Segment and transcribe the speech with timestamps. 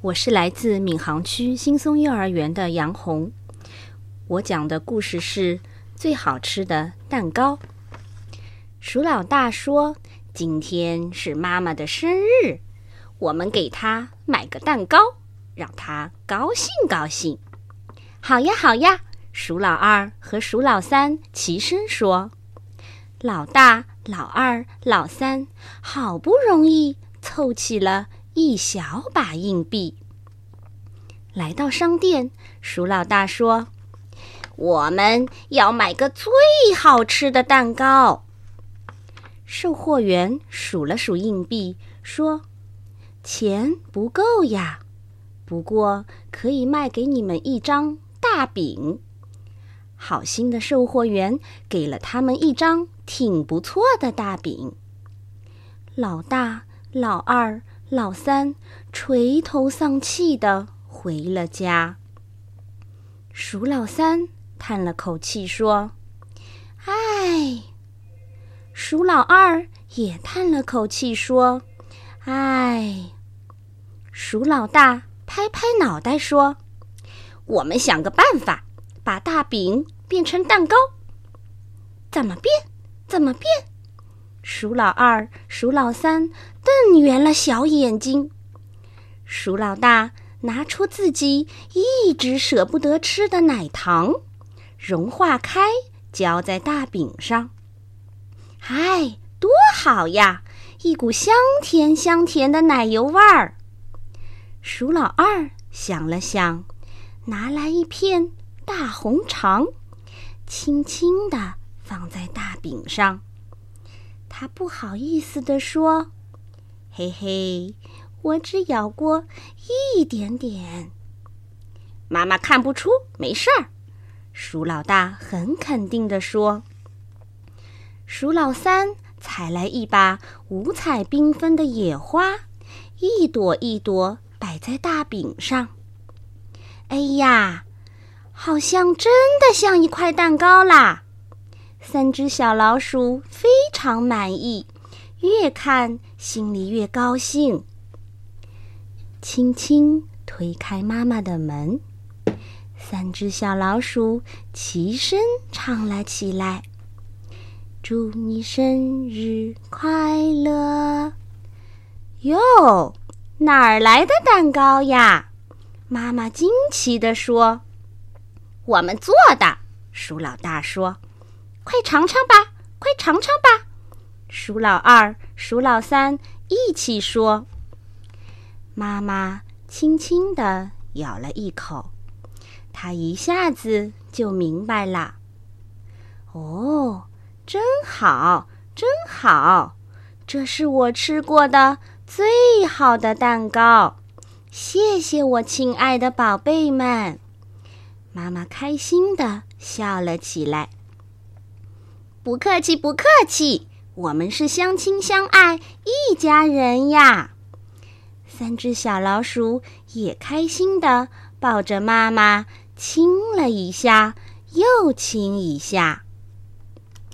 [0.00, 3.32] 我是来自闵行区新松幼儿园的杨红。
[4.28, 5.58] 我讲的故事是
[5.96, 7.58] 最好吃的蛋糕。
[8.78, 9.96] 鼠老大说
[10.32, 12.60] ：“今天是妈妈的生日，
[13.18, 14.98] 我们给她买个蛋糕，
[15.56, 17.36] 让她高兴高兴。”
[18.22, 19.00] 好呀，好呀！
[19.32, 22.30] 鼠老二和鼠老三齐声说
[23.20, 25.48] ：“老大、老二、老三，
[25.80, 28.06] 好不容易凑齐了。”
[28.38, 29.96] 一小把硬币。
[31.34, 33.66] 来到商店，鼠老大说
[34.54, 36.30] ：“我们要买个最
[36.76, 38.24] 好吃的蛋糕。”
[39.44, 42.42] 售货员数了数硬币，说
[43.24, 44.78] ：“钱不够呀，
[45.44, 49.00] 不过可以卖给你们一张大饼。”
[49.98, 54.76] 好心的售货员给了他们一张挺不错的大饼。
[55.96, 56.62] 老大、
[56.92, 57.62] 老二。
[57.90, 58.54] 老三
[58.92, 61.96] 垂头丧气的回了家。
[63.32, 65.92] 鼠老三叹了口气说
[66.84, 67.62] ：“唉。”
[68.74, 71.62] 鼠老二也叹了口气说
[72.26, 73.12] ：“唉。”
[74.12, 76.58] 鼠老大拍拍脑袋说
[77.46, 78.64] ：“我们想个办法，
[79.02, 80.76] 把大饼变成蛋糕。
[82.10, 82.66] 怎么变？
[83.06, 83.44] 怎么变？”
[84.50, 86.30] 鼠老二、鼠老三
[86.64, 88.30] 瞪圆了小眼睛。
[89.26, 94.14] 鼠老大拿出自己一直舍不得吃的奶糖，
[94.78, 95.60] 融化开，
[96.12, 97.50] 浇在大饼上。
[98.58, 100.42] 嗨，多好呀！
[100.80, 103.54] 一股香甜香甜的奶油味儿。
[104.62, 106.64] 鼠老二想了想，
[107.26, 108.30] 拿来一片
[108.64, 109.66] 大红肠，
[110.46, 113.20] 轻轻地放在大饼上。
[114.28, 116.12] 他不好意思地说
[116.92, 117.74] ：“嘿嘿，
[118.22, 119.24] 我只咬过
[119.96, 120.90] 一点点。”
[122.08, 123.68] 妈妈看不出，没事儿。
[124.32, 126.62] 鼠老大很肯定地说。
[128.06, 130.18] 鼠老三采来一把
[130.48, 132.36] 五彩缤纷的野花，
[133.00, 135.68] 一朵一朵摆在大饼上。
[136.88, 137.64] 哎呀，
[138.32, 141.02] 好像真的像一块蛋糕啦！
[141.90, 144.66] 三只小老鼠非常满意，
[145.20, 147.64] 越看心里越高兴。
[149.22, 151.80] 轻轻推开妈妈的门，
[152.76, 154.20] 三只小老鼠
[154.52, 155.18] 齐声
[155.50, 156.62] 唱了起来
[157.82, 161.14] ：“祝你生日快乐！”
[162.20, 162.94] 哟，
[163.38, 165.30] 哪儿来的蛋糕呀？
[165.88, 167.62] 妈妈惊奇地说
[168.66, 169.56] ：“我们做的。”
[169.90, 170.98] 鼠老大说。
[171.68, 173.66] 快尝尝吧，快尝尝吧！
[174.30, 176.18] 鼠老二、鼠老三
[176.48, 177.44] 一起说。
[178.74, 181.90] 妈妈轻轻地咬了一口，
[182.72, 185.16] 她一下子就明白了。
[186.32, 187.04] 哦，
[187.46, 189.76] 真好，真好！
[190.26, 191.76] 这是我吃过的
[192.06, 193.96] 最好的蛋糕。
[194.50, 197.20] 谢谢我亲爱的宝贝们！
[198.14, 200.70] 妈妈开心地笑了起来。
[202.28, 207.30] 不客气，不客气，我们是相亲相爱一家人呀！
[208.26, 209.62] 三只小老鼠
[209.94, 211.08] 也开心的
[211.40, 212.44] 抱着妈妈
[212.76, 214.14] 亲了一下，
[214.52, 216.02] 又亲一下。